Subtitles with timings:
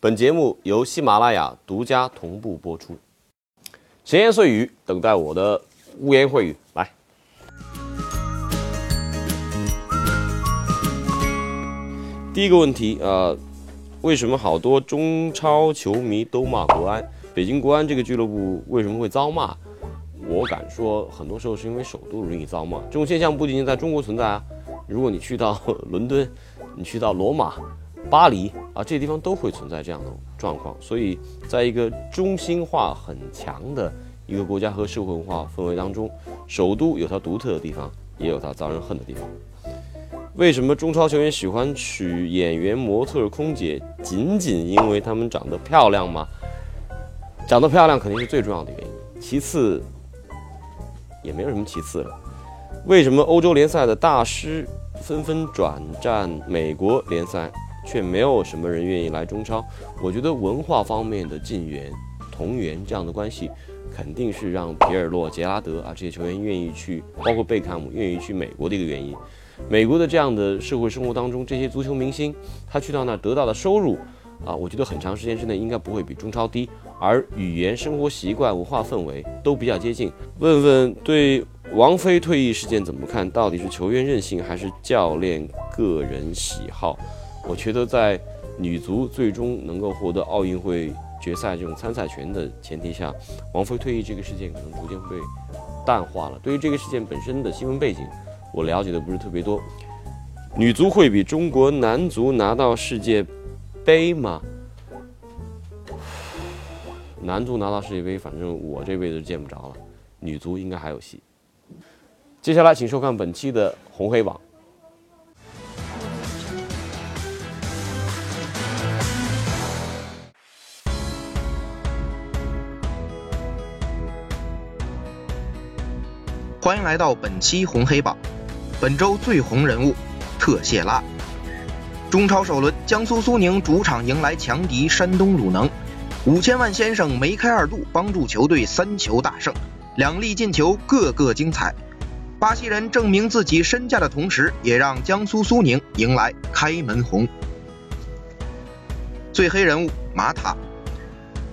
[0.00, 2.96] 本节目由喜马拉雅独家同步播出。
[4.04, 5.60] 闲言碎语，等待我的
[5.98, 6.54] 污言秽语。
[6.74, 6.88] 来，
[12.32, 13.38] 第一个问题啊、呃
[14.00, 17.04] 为什么好多中超球迷都骂国安？
[17.34, 19.52] 北京国安这个俱乐部为什么会遭骂？
[20.28, 22.78] 我敢说，很多时候是因为首都容易遭骂。
[22.82, 24.40] 这种现象不仅仅在中国存在啊，
[24.86, 25.60] 如果你去到
[25.90, 26.30] 伦敦，
[26.76, 27.54] 你去到罗马、
[28.10, 30.74] 巴黎啊，这些地方都会存在这样的状况。
[30.80, 33.92] 所以，在一个中心化很强的
[34.26, 36.10] 一个国家和社会文化氛围当中，
[36.46, 39.22] 首都有它独特的地方，也有它遭人恨的地方。
[40.34, 43.82] 为什么中超球员喜欢娶演员、模特、空姐？
[44.02, 46.26] 仅仅因为她们长得漂亮吗？
[47.48, 49.82] 长得漂亮肯定是最重要的原因，其次
[51.24, 52.20] 也没有什么其次了。
[52.86, 54.68] 为什么欧洲联赛的大师
[55.02, 57.50] 纷纷转战美国联赛，
[57.90, 59.64] 却没有什么人愿意来中超？
[60.02, 61.90] 我觉得文化方面的近缘、
[62.30, 63.50] 同源这样的关系，
[63.90, 69.16] 肯定是让皮尔洛、杰拉德啊这些球员愿意去，包括贝克汉姆愿意去美国的一个原因。
[69.70, 72.34] 美国的这样的社会生活当中，这些足球明星
[72.70, 73.96] 他去到那儿得到的收入，
[74.44, 76.68] 啊，我觉得很长时间之内应该不会比中超低，
[77.00, 80.12] 而语言、生活习惯、文化氛围都比较接近。
[80.38, 83.28] 问问对王菲退役事件怎么看？
[83.30, 86.96] 到底是球员任性还是教练个人喜好？
[87.48, 88.20] 我觉得在
[88.58, 93.12] 女足最终能够获得奥运会决赛这种参赛权的前提下，
[93.54, 95.16] 王菲退役这个事件可能逐渐被
[95.86, 96.38] 淡化了。
[96.42, 98.06] 对于这个事件本身的新闻背景，
[98.52, 99.58] 我了解的不是特别多。
[100.56, 103.24] 女足会比中国男足拿到世界
[103.82, 104.42] 杯吗？
[107.22, 109.74] 男足拿到世界杯，反正我这辈子见不着了。
[110.20, 111.20] 女足应该还有戏。
[112.42, 114.38] 接下来，请收看本期的红黑榜。
[126.68, 128.14] 欢迎来到本期红黑榜，
[128.78, 129.94] 本周最红人物
[130.38, 131.02] 特谢拉。
[132.10, 135.70] 中超首轮，江苏苏宁主场迎来强敌山东鲁能，
[136.26, 139.54] 五千万先生梅开二度，帮助球队三球大胜，
[139.96, 141.74] 两粒进球个个精彩。
[142.38, 147.26] 巴西人证明自己身价的同时，也让江苏苏宁迎来开门红。
[149.32, 150.54] 最黑人物马塔。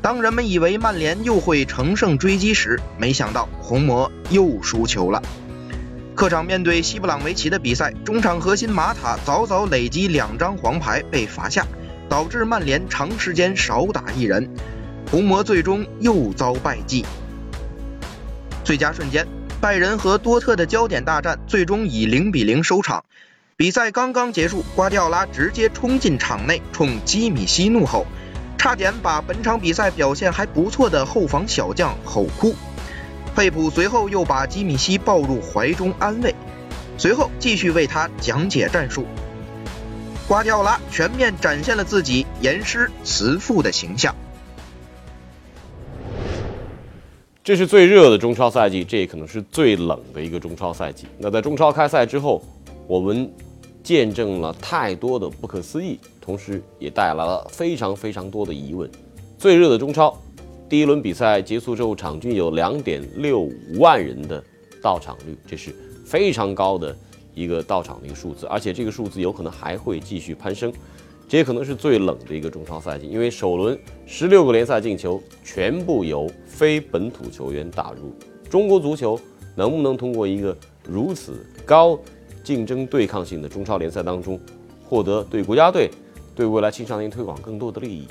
[0.06, 5.20] 当人们以为曼联又会乘胜追击时，没想到红魔又输球了。
[6.14, 11.66] 客场面对西布朗维奇的比赛，中场核心马塔早早累积两张黄牌被罚下，
[12.08, 14.48] 导致曼联长时间少打一人，
[15.10, 17.04] 红魔最终又遭败绩。
[18.64, 19.28] 最佳瞬间，
[19.60, 23.06] 拜仁和多特的焦点大战最终以零比零收场。
[23.58, 28.06] 比赛刚刚结束，瓜迪奥拉直接冲进场内，冲基米希怒吼。
[28.58, 32.56] 差点把本场比赛表现还不错的后防小将吼哭。
[33.36, 36.34] 佩普随后又把基米希抱入怀中安慰，
[36.98, 39.06] 随后继续为他讲解战术。
[40.28, 44.16] 瓜迪奥拉全面展现了自己严师慈父的形象。
[47.44, 51.06] 这是最热的中超赛季，这也可能是最冷的一个中超赛季。
[51.20, 52.42] 那在中超开赛之后，
[52.88, 53.32] 我们
[53.86, 55.98] 见证了太多的不可思议。
[56.20, 58.90] 同时也带来了非常非常多的疑问。
[59.38, 60.18] 最热的中超，
[60.68, 64.44] 第一轮比赛结束之后，场均有两点六五万人的
[64.82, 66.98] 到场率，这是非常高的
[67.36, 70.74] 一个到场的一个数字，而且这个数字有可能还会继续攀升。
[71.30, 78.12] 这也可能是最冷的一个中超赛季，因为首轮十六个联赛进球全部由非本土球员打入。
[78.50, 79.20] 中国足球
[79.56, 82.00] 能不能通过一个如此高
[82.46, 84.40] 竞争对抗性的中超联赛当中，
[84.88, 85.90] 获得对国家队？
[86.36, 88.08] 对未来青少年推广更多的利益，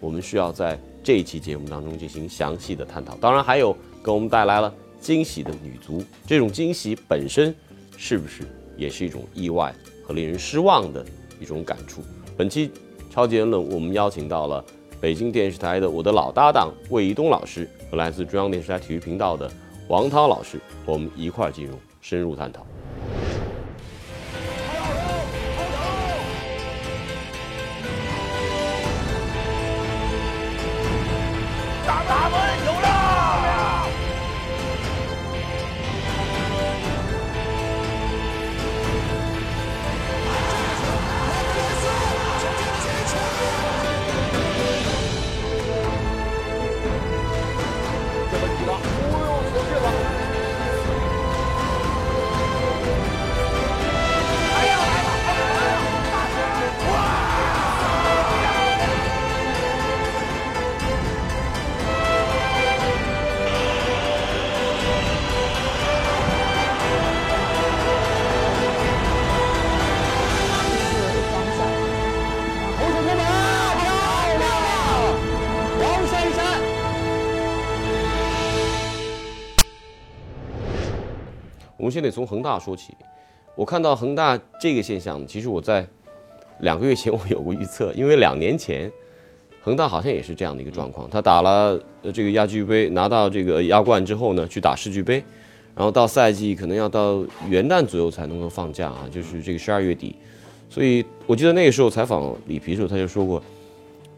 [0.00, 3.14] 我们需要在这一期节目当中进行详细的探讨。
[3.18, 7.54] 当然，还有给我们带来了惊喜的女足，这种惊喜本身
[7.96, 8.42] 是不是
[8.76, 11.04] 也是一种意外和令人失望的
[11.38, 12.00] 一种感触？
[12.36, 12.70] 本期
[13.10, 14.64] 超级言论，我们邀请到了
[14.98, 19.50] 北京电视台的我的老搭档魏一东老师和来自中央电视台体育频道的
[19.88, 22.66] 王涛老师，我们一块儿进入深入探讨。
[81.96, 82.94] 先得从恒大说起。
[83.54, 85.86] 我看到恒大这个现象，其实我在
[86.60, 88.92] 两个月前 我有过预测，因为两年前
[89.62, 91.82] 恒大好像也是这样的一个状况，他打了
[92.12, 95.24] 这个亚俱杯，拿到这个亚冠之后呢，去打世俱杯，
[95.74, 100.14] 然后到赛季可能要到元旦左右才能够放假啊，就是这个十二月底。
[100.68, 103.42] 所以我记得那个时候采访里皮的时候，他就说过，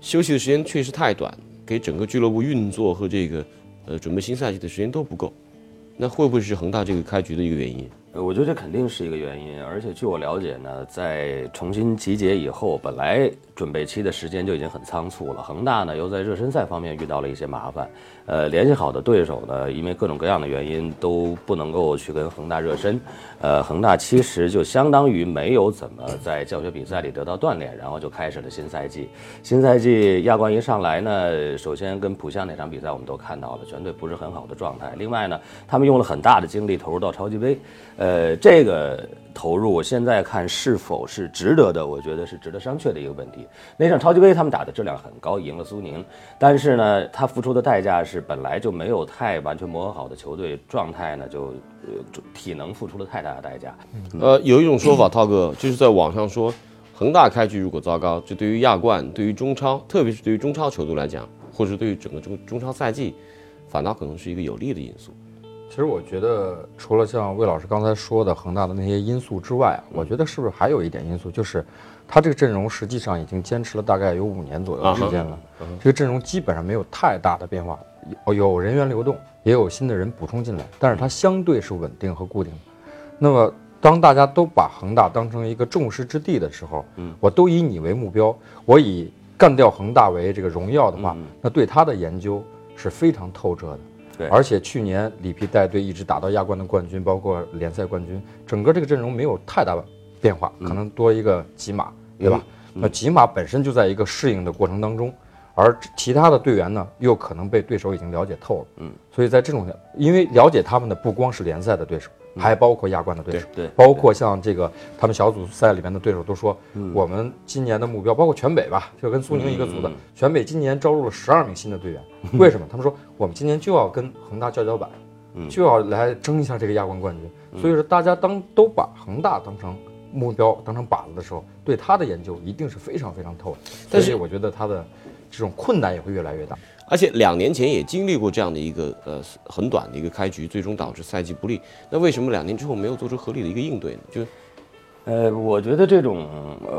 [0.01, 1.33] 休息的时间确实太短，
[1.65, 3.47] 给整个俱乐部运作和这个
[3.87, 5.33] 呃准备新赛季的时间都不够。
[6.01, 7.91] 那会不会是恒大这个开局的一个原因？
[8.13, 15.43] 呃，我觉得这肯定是一个原因，而且据我了解呢，在重新集结以后，本来准备期的时间就已经很仓促了。
[15.43, 17.91] 恒大呢，又在热身赛方面遇到了一些麻烦，
[18.29, 23.01] 呃，联系好的对手呢，因为各种各样的原因都不能够去跟恒大热身，
[23.41, 29.09] 呃，恒大其实就相当于没有怎么在教学比赛里得到锻炼，然后就开始了新赛季。
[29.43, 34.93] 新赛季亚冠一上来呢，首先跟浦项那场比赛我们都看到了，全队不是很好的状态。
[34.99, 37.59] 另外呢，他们用了很大的精力投入到超级杯。
[37.97, 39.09] 呃，这个
[39.39, 41.87] 投入，我现在看是否是值得的？
[41.87, 43.47] 我觉得是值得商榷的一个问题。
[43.77, 46.05] 那场超级杯他们打的质量很高，赢了苏宁，
[46.41, 53.79] 但是呢，他付出的代价是本来就没有太完全磨合好的球队状态呢，就呃体能付出了太大的代价。
[54.21, 56.53] 呃，有一种说法，涛哥就是在网上说，
[56.93, 63.15] 恒大开局如果糟糕，就对于亚冠、对于中超，特别是对于中超球队来讲，或者对于整个中中超赛季，
[63.69, 65.13] 反倒可能是一个有利的因素。
[65.69, 71.65] 其实我觉得，除了像魏老师刚才说的恒大的那些因素之外啊，我觉得是不是还有一点因素，就是
[72.09, 75.39] 他这个阵容实际上已经坚持了大概有五年左右的时间了，
[75.79, 77.79] 这个阵容基本上没有太大的变化，
[78.27, 82.53] 有有人员流动，也有新的人补充进来，但是它相对是稳定和固定。
[83.19, 92.43] 那么当大家都把恒大当成一个众矢之的的时候，嗯，我都以你为目标，我以干掉恒大为这个荣耀的话，那对他的研究
[92.75, 93.79] 是非常透彻的。
[94.27, 99.85] 而且去年里皮带队一直打到亚冠的冠军，包括联赛冠军，整个这个阵容没有太大的
[100.21, 102.43] 变化，可能多一个吉马，对吧？
[102.75, 105.13] 那吉马本身就在一个适应的过程当中，
[105.55, 108.67] 而其他的队员呢，又可能被对手已经了解透了。
[108.77, 109.67] 嗯，所以在这种，
[109.97, 112.11] 因为了解他们的不光是联赛的对手。
[112.37, 116.57] 还包括亚冠的对手，对，包括像这个他们小组赛里面的对手都说，
[116.93, 122.03] 我们今年的目标，包括全北吧，就跟苏宁一个组的，全北今年招入了十二名新的队员。
[122.35, 122.67] 为什么？
[122.71, 124.89] 他们说我们今年就要跟恒大叫叫板，
[125.49, 127.61] 就要来争一下这个亚冠冠军。
[127.61, 129.77] 所以说，大家当都把恒大当成
[130.13, 133.59] 目标、当成靶子的时候，对他的研究一定是非常非常透的。
[133.91, 134.85] 但是我觉得他的
[135.31, 136.57] 这种困难也会越来越大。
[136.89, 141.61] 而且两年前也经历过这样的一个呃很短的一个开局，最终导致赛季不利。
[141.91, 144.01] 那为什么两年之后没有做出合理的一个应对呢？
[144.11, 144.23] 就，
[145.05, 146.27] 呃，我觉得这种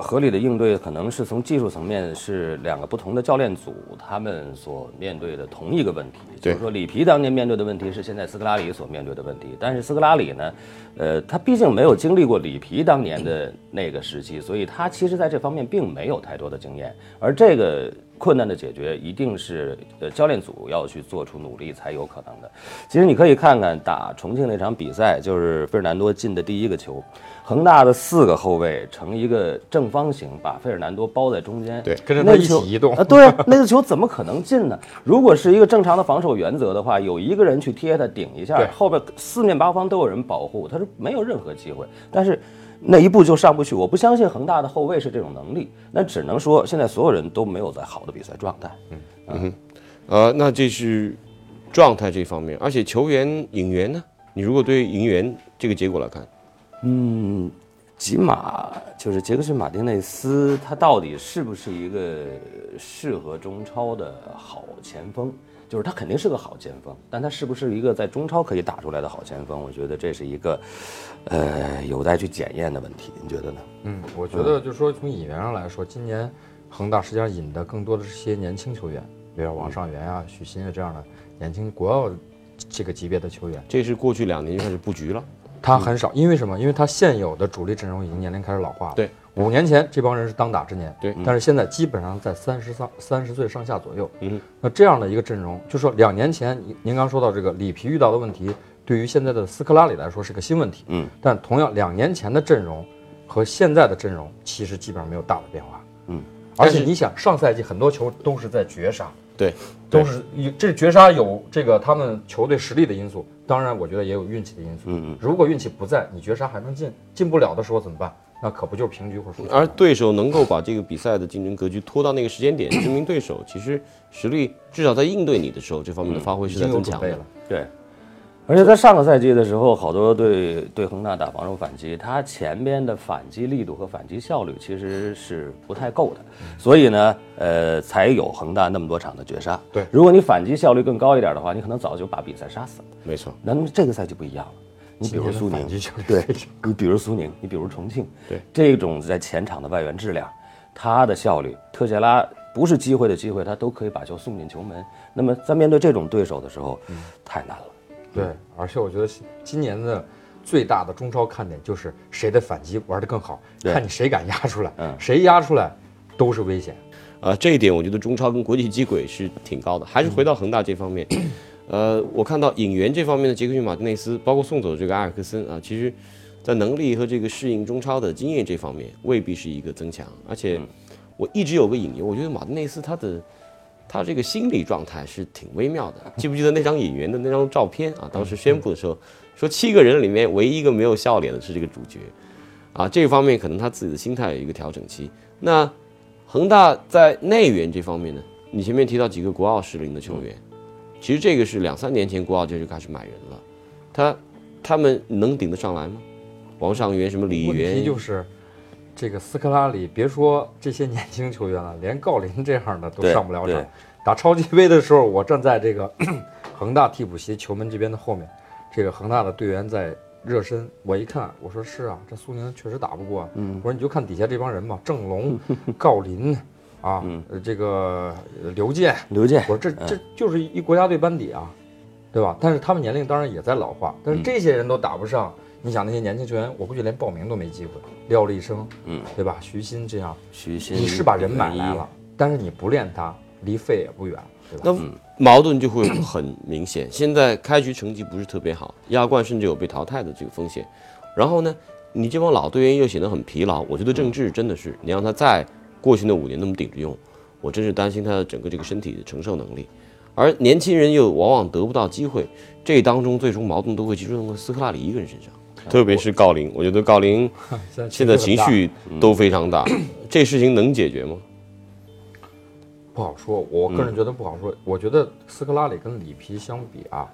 [0.02, 6.20] 合理的应对可能是从技术层面是两个不同的教练组他们所面对的同一个问题。
[6.42, 10.54] 就是说里皮当年面对的问题是现在斯科拉里所面对的问题，但是斯科拉里呢，
[10.98, 17.94] 呃，他毕竟没有经历过里皮当年的那个时期，所以他其实在这方面并没有太多的经验，而这个。
[18.20, 22.52] 困难的解决一定是呃教练组要去做出努力才有可能的。
[22.88, 27.02] 其实你可以看看打重庆那场比赛，就是费尔南多进的第一个球，
[27.44, 34.78] 恒大的四个后卫成一个正方形，把费尔南多包在中间，对，跟着他一起移动啊，对，那个球怎么可能进呢？
[35.04, 41.86] 如果是一个正常的防守原则的话，有一个人去贴他顶一下，后边四面八方都有人保护，他是没有任何机会。
[42.12, 42.40] 但是。
[42.82, 48.72] 那一步就上不去，我不相信恒大的后卫是这种能力，那只能说现在所有人都没有在好的比赛状态。
[48.92, 49.54] 嗯嗯，
[50.08, 51.16] 呃，那这是
[51.72, 54.04] 状态这方面，而且球员引援呢？
[54.34, 56.28] 你如果对引援这个结果来看，
[56.84, 57.52] 嗯，
[57.98, 62.26] 吉马就是杰克逊马丁内斯，他到底是不是一个
[62.78, 65.34] 适合中超的好前锋？
[65.70, 69.62] 就是他肯定是个好前锋，但他是不是一个在中超可以打出来的好前锋？
[69.62, 70.60] 我觉得这是一个，
[71.26, 73.14] 呃，有待去检验的问题。
[73.22, 73.62] 你觉得呢？
[73.84, 76.30] 嗯，我觉得就是说从引援上来说，今年
[76.70, 81.04] 恒大实际上引的更多的是些年轻球员，比如王上源啊、许昕啊这样的
[81.38, 82.10] 年轻国奥
[82.68, 83.64] 这个级别的球员。
[83.70, 85.24] 这是过去两年就开始布局了。
[85.62, 86.60] 他很少，因为什么？
[86.60, 88.96] 因为他现有的主力阵容已经年龄开始老化了。
[88.96, 89.12] 对。
[89.40, 94.12] 五年前这帮人是当打之年，对，但是现在基本上在三十三三十岁上下左右。
[94.20, 98.54] 嗯，那这样的一个阵容，就说两年前您您刚说到这个里皮遇到的问题，
[98.86, 100.84] 对于现在的斯科拉里来说是个新问题。
[100.88, 102.86] 嗯，但同样两年前的阵容
[103.26, 105.82] 和现在的阵容其实基本上没有大的变化。
[106.08, 106.22] 嗯，
[106.58, 109.54] 而且你想上赛季很多球都是在绝杀，对，
[109.90, 110.22] 都是
[110.58, 114.84] 这绝杀有这个他们球队实力的因素，当然我觉得也有运气的因素。
[114.88, 118.14] 嗯嗯，如果运气不在，你绝杀还能进，进不了的时候怎么办？
[118.42, 119.46] 那可不就是平局或输？
[119.52, 123.82] 而对手能够把这个比赛的竞争格局拖到那个时间点，证明对手其实
[124.12, 127.18] 实力至少在应对你的时候，这方面的发挥是在增强的。
[127.50, 127.66] 对，
[128.48, 136.22] 而且在上个赛季的时候，好多对对恒大打防守反击，他前边的反击力度和反击效率其实是不太够的，
[136.58, 139.60] 所以呢，呃，才有恒大那么多场的绝杀。
[139.72, 142.86] 对如果你反击效率更高一点的话，你可能早就把比赛杀死了。
[143.04, 144.52] 没错，那么这个赛季不一样了，
[145.00, 145.66] 你比如苏宁
[146.64, 150.30] 你比如苏宁，你比如重庆， 对这种在前场的外援质量，
[150.76, 154.84] 他的效率，特谢拉不是机会的机会，他都可以把球送进球门。
[155.14, 156.80] 那么在面对这种对手的时候，
[157.24, 157.66] 太难了。
[158.14, 158.26] 对，
[158.58, 159.08] 而且我觉得
[159.44, 160.04] 今年的
[160.44, 165.72] 最大的中超看点就是谁的反击玩得更好，看你谁敢压出来，嗯谁压出来
[166.18, 166.76] 都是危险。
[167.22, 169.86] 啊，这一点我觉得中超跟国际接轨是挺高的。
[169.86, 171.06] 还是回到恒大这方面，
[171.70, 175.94] 呃，我看到引援这方面的杰克逊马丁内斯，包括送走这个埃尔克森啊，其实，
[176.42, 180.08] 在能力和这个适应中超的经验这方面，未必是一个增强。
[180.28, 180.60] 而且，
[181.16, 183.22] 我一直有个隐忧，我觉得马丁内斯他的
[183.88, 186.12] 他这个心理状态是挺微妙的。
[186.18, 188.10] 记不记得那张引援的那张照片啊？
[188.12, 188.98] 当时宣布的时候
[189.36, 192.00] 说，七个人里面唯一一个没有笑脸的是这个主角，
[192.74, 195.12] 啊，这方面可能他自己的心态有一个调整期。
[195.40, 195.72] 那
[196.26, 200.36] 恒大在内援这方面呢，你前面提到几个国奥适龄的球员，
[201.02, 203.42] 其实这个是两三年前国奥就就开始买人了，
[203.94, 204.16] 他
[204.62, 205.94] 他们能顶得上来吗？
[206.60, 208.26] 王上源什么李问题源，就是，
[208.94, 213.66] 这个斯科拉里，别说这些年轻球员了，连郜林这样的都上不了场。
[214.04, 215.90] 打超级杯的时候，我站在这个
[216.54, 218.28] 恒大替补席球门这边的后面，
[218.74, 225.40] 这个恒大的队员在热身，我一看，我说是啊，这苏宁确实打不过我说你就看底下这帮人吧，郑龙、
[225.80, 226.38] 郜林
[226.82, 231.52] 啊，呃这个呃刘健，刘健我说这这就是一国家队班底啊，
[232.12, 232.38] 对吧？
[232.40, 235.34] 但是他们年龄当然也在老化，但是这些人都打不上。
[235.62, 237.74] 你想那些年轻球员，我估计连报名都没机会。
[238.08, 239.36] 廖立生，嗯，对吧？
[239.42, 244.18] 徐新这样，徐新，你是把人买来了，但是你不练他，离废也不远，
[244.50, 244.64] 对吧？
[244.64, 246.88] 那矛盾就会很明显。
[246.90, 250.66] 现在开局成绩不是特别好，亚冠甚至有被淘汰的这个风险。
[251.14, 251.54] 然后呢，
[251.92, 253.60] 你这帮老队员又显得很疲劳。
[253.68, 255.46] 我觉得郑智真的是，你让他再
[255.82, 256.98] 过去那五年那么顶着用，
[257.42, 259.68] 我真是担心他的整个这个身体的承受能力。
[260.16, 262.28] 而年轻人又往往得不到机会，
[262.64, 265.32] 这当中最终矛盾都会集中在斯科拉里一个人身上。
[265.70, 267.30] 特别是郜林，我觉得郜林
[267.90, 268.70] 现在情绪
[269.00, 269.66] 都非常大，
[270.10, 271.18] 这事情能解决吗？
[272.94, 274.54] 不好说，我个人觉得不好说。
[274.66, 277.08] 我觉得斯科拉里跟里皮相比啊，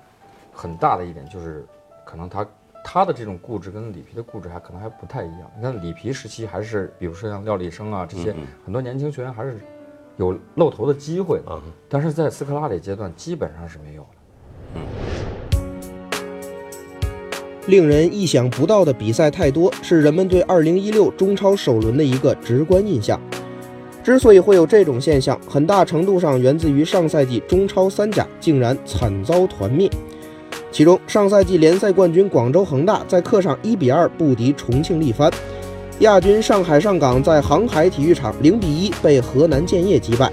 [0.51, 1.65] 很大的一点就是，
[2.05, 2.47] 可能他
[2.95, 5.51] 他的这种固执跟里皮的固执还可能还不太一样。
[5.57, 8.33] 你看里皮时期还是，比如说像廖立生啊这些
[8.63, 9.57] 很多年轻球员还是
[10.15, 14.01] 有露头的机会的，但是在斯科拉里阶段基本上是没有
[14.73, 14.79] 的。
[17.67, 23.19] 令人意想不到的比赛太多，是人们对2016中超首轮的一个直观印象。
[24.05, 29.91] 之所以会有这种现象，很大程度上源自于上赛季中超三甲竟然惨遭团灭。
[30.75, 35.31] 其中，上赛季联赛冠军广州恒大在客场1比2不敌重庆力帆，
[35.99, 40.29] 亚军上海上港在航海体育场0比1被河南建业击败，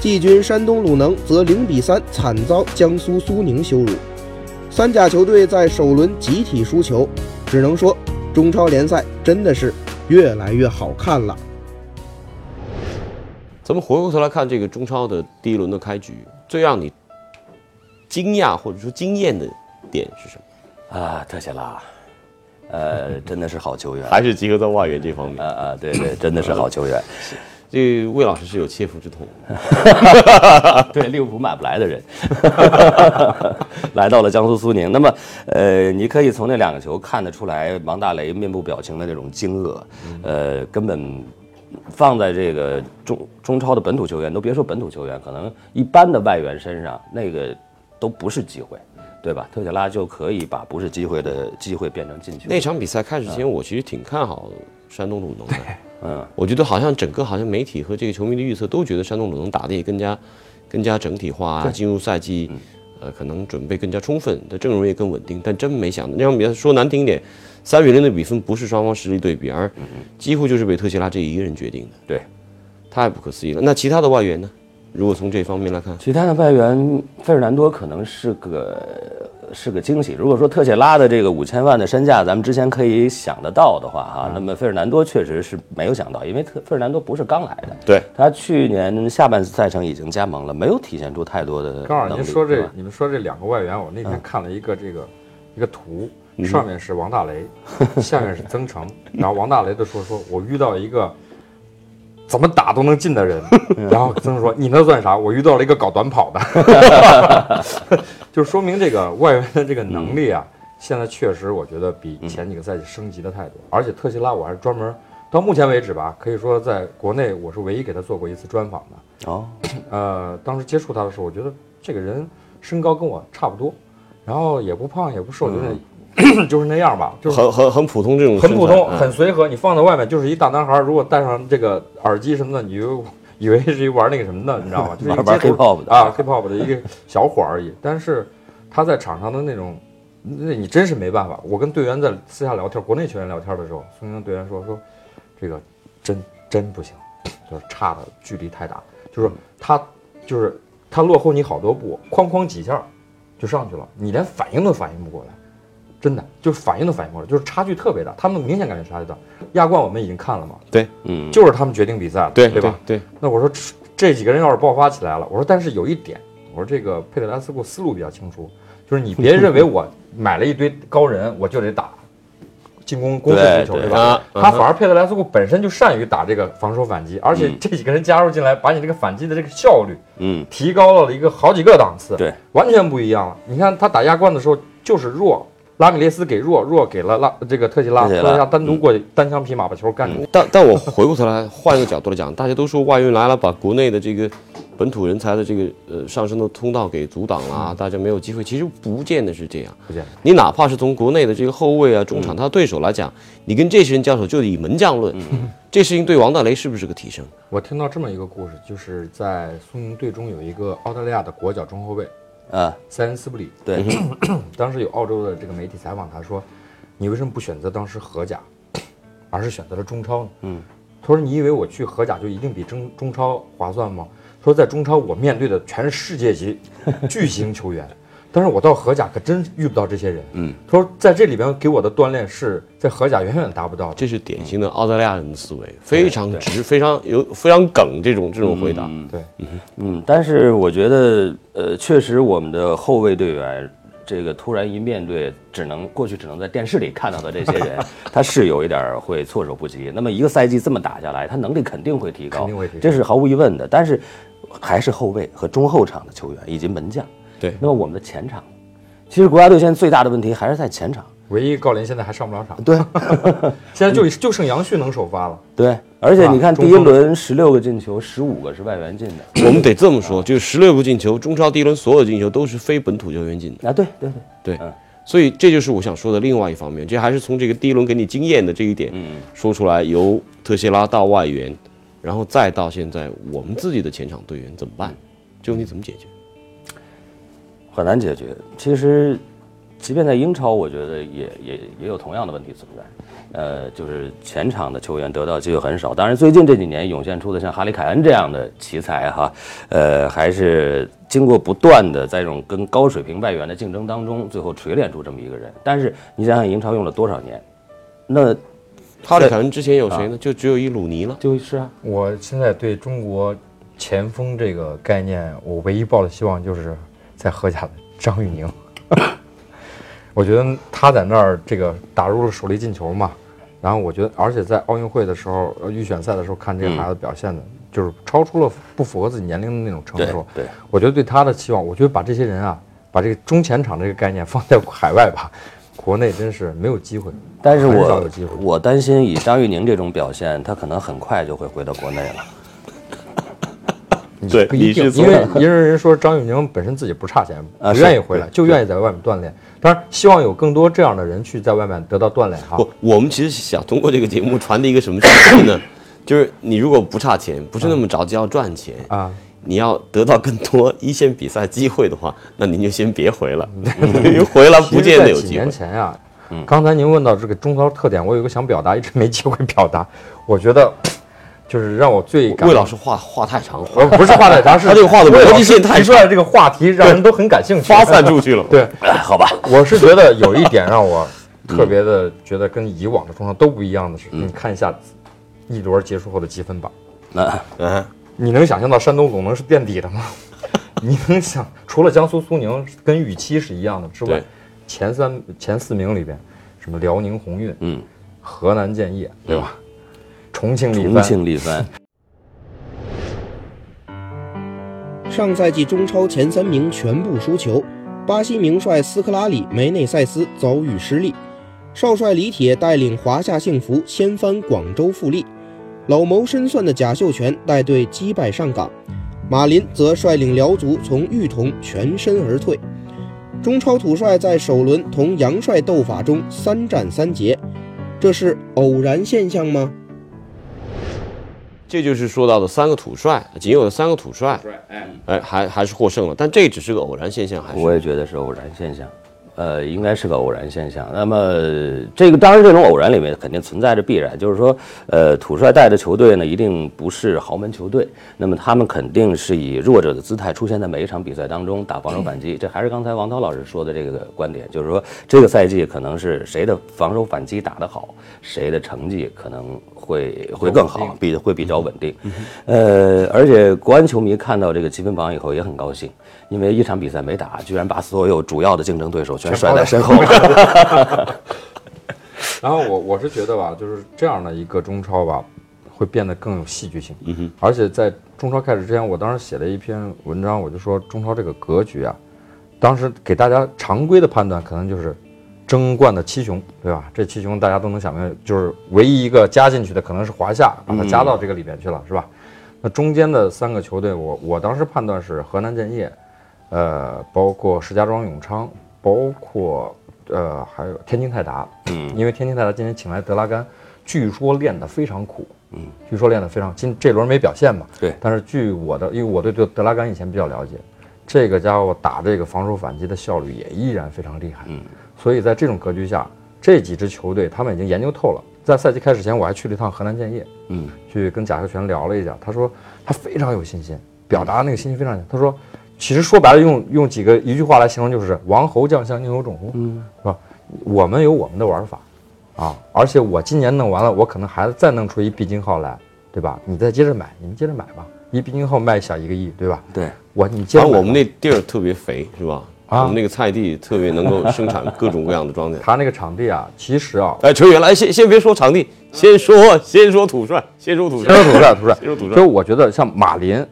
[0.00, 3.92] 季军山东鲁能则0比3惨遭江苏苏宁羞辱。
[4.70, 7.08] 三甲球队在首轮集体输球，
[7.46, 7.96] 只能说
[8.34, 9.72] 中超联赛真的是
[10.08, 11.36] 越来越好看了。
[13.62, 16.92] 咱们回过头来看这个中超的第一轮的开局，最让你
[18.08, 19.48] 惊讶或者说惊艳的
[19.90, 20.98] 点是什么？
[20.98, 21.82] 啊，特谢拉，
[22.70, 24.06] 呃， 真的是好球员。
[24.08, 25.44] 还是集合在外援这方面？
[25.44, 27.02] 啊啊，对对，真的是好球员。
[27.72, 29.24] 这魏老师是有切肤之痛。
[30.92, 32.02] 对，利物浦买不来的人，
[33.94, 34.90] 来到了江苏苏宁。
[34.90, 35.14] 那么，
[35.46, 39.80] 呃，你可以从那两个球看得出来，王大雷面部表情的那种惊愕，
[40.24, 41.24] 呃，根本
[41.90, 47.56] 放在这个中中超的本土球员，都别说本土球员，可能一般的外援身上，那个
[48.00, 48.76] 都不是机会，
[49.22, 49.48] 对吧？
[49.52, 52.46] 特谢拉就可以把不是机会的机会变成进球。
[52.48, 54.50] 那场比赛开始前，我其实挺看好
[54.88, 55.54] 山东鲁能的。
[56.02, 60.18] 嗯，我觉得好像整个好像媒体和这个球迷的预测都觉得山东鲁能打的也更加
[60.68, 62.50] 更加整体化，进入赛季，
[63.00, 65.40] 呃，可能准备更加充分，的阵容也更稳定。
[65.44, 67.22] 但真没想到那场比赛说难听一点，
[67.62, 69.70] 三比零的比分不是双方实力对比，而
[70.18, 71.88] 几乎就是被特谢拉这一个人决定的。
[72.06, 72.22] 对，
[72.90, 73.60] 太不可思议了。
[73.62, 74.50] 那其他的外援呢？
[74.92, 78.88] 如果从这方面来看，其他的外援，费尔南多可能是个
[79.52, 80.14] 是个惊喜。
[80.18, 88.02] 如果说特谢拉的这个五千万的身价，咱们之前可以想得到的话，哈，那么费尔南多确实是没有想到，因为特费尔南多不是刚来的，对。
[88.16, 95.08] 他去年下半赛程已经加盟了，没有体现出太多的刚好您说这你们说这两个外援，我那天看了一个这个
[95.56, 96.10] 一个图，
[96.44, 97.46] 上面是王大雷，
[98.02, 101.12] 下面是曾诚， 然后王大雷就说说我遇到一个。
[102.30, 103.42] 怎么打都能进的人，
[103.90, 105.16] 然后曾说：“你那算啥？
[105.16, 107.64] 我遇到了一个搞短跑的。”
[108.32, 110.46] 就说明这个外援的这个能力啊，
[110.78, 113.54] 现在确实我觉得比前几个赛季升级的太多。
[113.68, 114.94] 而且特西拉我还是专门
[115.28, 119.28] 到目前为止吧，可以说在国内我是唯一给他做过一次专访的。
[119.28, 119.44] 哦，
[119.90, 122.24] 呃，当时接触他的时候，我觉得这个人
[122.60, 123.74] 身高跟我差不多，
[124.24, 125.76] 然后也不胖也不瘦，就是
[126.48, 129.46] 就是那样吧，就是很很很普通这种，很普通，嗯很随和。
[129.48, 133.04] 你放在外面就是一大男孩儿，如果戴上这个耳机什么的，你就
[133.38, 134.96] 以为是一玩那个什么的，你知道吗？
[134.96, 137.72] 就是一个玩 hiphop 的啊，hiphop 的一个小伙儿而已。
[137.80, 138.28] 但是
[138.70, 139.78] 他在场上的那种，
[140.22, 141.40] 那你真是没办法。
[141.44, 144.78] 我跟队员在私下聊天，国内球员聊天的时候，孙兴队员说说，
[145.40, 145.58] 这个
[146.02, 146.94] 真真不行，
[147.50, 149.80] 就是差的距离太大，就是他
[150.26, 152.82] 就是他落后你好多步，哐哐几下
[153.38, 155.34] 就上去了，你连反应都反应不过来。
[156.00, 159.16] 真的就是反应都反应不过来，就是差距特别大，他们明显感觉差距大。
[159.52, 160.54] 亚冠我们已经看了嘛，
[161.04, 162.74] 嗯，就是他们决定比赛了，对对吧？？
[162.86, 166.18] 对，那我说这这几个人要是爆发起来了，我说但是有一点，
[166.54, 168.50] 我说这个佩德拉斯库思路比较清楚，
[168.90, 171.90] 就是你别认为我买了一堆高人我就得打
[172.84, 174.00] 进攻攻势足球，对对对吧？
[174.00, 183.36] 啊，他反而佩德莱斯库本身就善于打这个防守反击，而且嗯这几个人加入进来，把你这个反击的这个效率嗯，提高了一个好几个档次，对，完全不一样了。
[183.46, 185.46] 你看他打亚冠的时候就是弱，
[185.80, 190.26] 拉米雷斯给弱，弱给了拉这个特西拉，特特西拉单独过去单枪匹马把球干住。
[190.30, 194.30] 但但我回过头来换一个角度来讲，大家都说外援来了，把国内的这个
[194.76, 198.44] 本土人才的这个呃上升的通道给阻挡了啊，大家没有机会。
[198.44, 203.10] 其实不见得是这样，不见得你哪怕是从国内的这个后卫啊、中场他的对手来讲，
[203.46, 205.14] 你跟这些人交手就以门将论，
[205.72, 207.24] 这事情对王大雷是不是个提升？
[207.48, 212.06] 我听到这么一个故事，就是在苏宁队中有一个澳大利亚的国脚中后卫
[212.50, 213.84] 啊，塞恩斯布里，对，
[214.56, 216.42] 当时有澳洲的这个媒体采访他说
[216.98, 218.40] ：“你为什么不选择当时荷甲，
[219.30, 220.62] 而是选择了中超呢？”嗯，
[221.00, 224.06] 他说：“你以为我去荷甲就一定比中中超划算吗？”
[224.40, 226.58] 他说：“在中超我面对的全是世界级
[227.08, 227.88] 巨星球员，
[228.32, 238.84] 但是我到荷甲可真遇不到这些人。”嗯，他说：“在这里边给我的锻炼是在荷甲远远达不到的。”这是典型的澳大利亚人的思维，非常直，非常有非常梗这种这种回答。
[238.88, 239.20] 嗯对，
[239.76, 243.70] 嗯，但是我觉得，呃，确实我们的后卫队员，
[244.06, 247.78] 这个突然一面对只能过去只能在电视里看到的这些人，
[248.12, 249.92] 他是有一点儿会措手不及。
[249.94, 253.68] 那么一个赛季这么打下来，他能力肯定会提高，肯定会提高这是毫无疑问的。
[253.68, 254.00] 但是
[254.60, 257.04] 还是后卫和中后场的球员以及门将。
[257.40, 258.44] 对那么我们的前场，
[259.08, 261.04] 其实国家队现在最大的问题还是在前场。
[261.30, 262.76] 唯一郜林现在还上不了场，对
[263.72, 265.38] 现在就就剩杨旭能首发了。
[265.54, 269.46] 对，而且你看第一轮十六个进球，十五个是外援进的。
[269.46, 273.68] 我们得这么说，就是十六个进球，中超第一轮所有进球都是非本土球员进的。
[273.68, 274.10] 啊，对对
[274.42, 274.72] 对，对，
[275.04, 281.56] 所以这就是我想说的另外一方面，这还是从这个第一轮给你经验的这一点嗯说出来，由特谢拉到外援，
[282.02, 284.92] 然后再到现在我们自己的前场队员怎么办？
[285.40, 286.08] 这个问题怎么解决？
[287.72, 288.26] 很难解决。
[288.56, 289.18] 其实，
[289.78, 292.82] 即便在英超，我觉得也也也有同样的问题存在。
[293.32, 295.94] 呃，就是前场的球员得到机会很少。
[295.94, 299.32] 当然，最近这几年涌现出的像哈里凯恩这样的奇才哈，
[299.68, 305.52] 呃，还是经过不断的在这种跟高水平外援的竞争当中，最后锤炼出这么一个人。
[305.62, 307.40] 但是你想想，英超用了多少年？
[308.08, 308.34] 那
[309.04, 310.18] 哈里凯恩之前有谁呢？
[310.18, 311.16] 就只有一鲁尼了。
[311.20, 313.32] 就是啊，我现在对中国
[313.78, 316.76] 前锋这个概念，我唯一抱的希望就是
[317.20, 318.50] 在荷甲的张玉宁。
[320.14, 323.10] 我觉得他在那儿这个打入了首粒进球嘛，
[323.60, 330.26] 然后我觉得，而且在奥运会的时候，呃预选赛的时候看这个孩子表现的，就是超出了不符合自己年龄的那种成对熟。
[330.34, 332.58] 对，我觉得对他的期望，我觉得把这些人啊，
[332.90, 335.30] 把这个中前场这个概念放在海外吧，
[335.76, 337.12] 国内真是没有机会。
[337.40, 342.24] 但是我我担心以张玉宁这种表现，他可能很快就会回到国内了。
[344.28, 349.34] 对不一定，因为 因为人说张玉宁本身自己不差钱，不愿意回来，就愿意在外面锻炼。
[349.60, 352.56] 当然，希望有更多这样的人去在外面得到锻炼哈。
[352.56, 355.60] 不，我们其实想通过这个节目传递一个什么信息呢？
[356.06, 359.10] 就是你如果不差钱，不是那么着急要赚钱，啊，
[359.44, 363.48] 你要得到更多一线比赛机会的话，那您就先别回了，
[364.04, 365.50] 因为回来不见得有几年。
[365.50, 365.96] 前呀、
[366.46, 369.86] 刚才您问到这个中超特点，我有个想表达，一直没机会表达。
[370.26, 370.72] 我觉得，
[371.50, 378.44] 就是让我最感魏老师话话太长，我不是话太长，是他这个话的逻辑性太提出来这个话题，让人都很感兴趣，发散出去了。
[378.48, 381.04] 对，哎好吧，我是觉得有一点让我
[381.48, 384.72] 特别的觉得跟以往的中超都不一样的是，你看一下
[385.48, 386.70] 一轮结束后的积分榜，
[387.10, 387.84] 那嗯，
[388.14, 390.02] 你能想象到山东鲁能是垫底的吗？
[390.80, 394.22] 你能想除了江苏苏宁跟预期是一样的之外，
[394.68, 396.16] 前三前四名里边，
[396.60, 397.82] 什么辽宁宏运、嗯，
[398.20, 399.52] 河南建业，对吧？
[400.40, 401.66] 重庆力重帆，庆力帆，
[405.10, 407.62] 上赛季中超前三名全部输球，
[408.06, 411.14] 巴西名帅斯科拉里梅内塞斯遭遇失利，
[411.74, 415.26] 少帅李铁带领华夏幸福掀翻广州富力，
[415.88, 418.70] 老谋深算的贾秀全带队击败上港，
[419.28, 422.58] 马林则率领辽足从裕彤全身而退。
[423.42, 427.38] 中超土帅在首轮同杨帅斗法中三战三捷，
[428.00, 429.70] 这是偶然现象吗？
[431.70, 434.40] 这就是说到的三个土帅，仅有的三个土帅，
[435.06, 438.88] 哎，还还是获胜了，但这只是个偶然现象，还是我也觉得是偶然现象。
[439.36, 440.86] 呃，应该是个偶然现象。
[440.92, 441.16] 那么，
[441.96, 444.54] 这个当然，这种偶然里面肯定存在着必然，就是说，
[444.88, 452.36] 呃，土帅带的球队呢，一定不是豪门球队，那么他们肯定是以弱者的姿态出现在每一场比赛当中打防守反击。
[452.36, 459.58] 这还是刚才王涛老师说的这个观点，就是说，这个赛季可能是谁的防守反击打得好，谁的成绩可能
[459.90, 461.94] 会会更好，比会比较稳定。
[462.46, 465.90] 呃，而且国安球迷看到这个积分榜以后也很高兴。
[466.28, 469.96] 因为一场比赛没打，居然把所有主要的竞争对手全甩在身后。
[472.40, 475.24] 然后我我是觉得吧，就是这样的一个中超吧，
[475.68, 476.94] 会变得更有戏剧性。
[477.04, 477.28] 嗯哼。
[477.40, 481.92] 而且在中超开始之前，我当时写了一篇文章，我就说中超这个格局啊，
[482.60, 484.94] 当时给大家常规的判断可能就是
[485.50, 486.88] 争冠的七雄，对吧？
[486.94, 492.06] 这七雄大家都能想明白，就是唯一一个加进去的可能是华夏，把它加到这个里边去了，是吧？
[492.60, 495.92] 那中间的三个球队，我我当时判断是河南建业。
[496.50, 498.48] 呃，包括石家庄永昌，
[498.82, 499.74] 包括
[500.08, 503.46] 呃还有天津泰达，嗯，因为天津泰达今天请来德拉甘，
[503.84, 510.56] 据说练得非常苦，嗯，据说练得非常，今这轮没表现嘛，对，但是据我的，因为我对德德拉甘以前比较了解，
[511.06, 514.60] 这个家伙打这个防守反击的效率也依然非常厉害，嗯，
[515.02, 516.06] 所以在这种格局下，
[516.40, 522.50] 这几支球队他们已经研究透了，在赛季开始前我还去了一趟河南建业，嗯，去跟贾秀全聊了一下，他说
[522.84, 525.34] 他非常有信心，表达那个信心非常强，他说。
[525.82, 529.50] 其实说白了，用用几个一句话来形容，就是王侯将相宁有种乎？
[529.54, 530.14] 嗯，是吧？
[530.62, 531.80] 我们有我们的玩法，
[532.36, 535.78] 啊，而且我今年弄完了，我可能还再弄出一毕金号来，
[536.12, 536.38] 对吧？
[536.44, 537.86] 你再接着买，你们接着买吧。
[538.10, 539.62] 一毕金号卖小一个亿，对吧？
[539.72, 540.68] 对，我你接着。
[540.68, 542.42] 我们那地儿特别肥，是吧？
[542.70, 545.58] 啊，我们那个菜地特别能够 生产各种各样的庄稼。
[545.60, 552.16] 他那个场地啊，其实啊，哎，扯远来，先先别说场地，先说先说土帅，先说土帅，先说土帅，土帅，先说土帅。
[552.16, 553.44] 就我觉得像马林、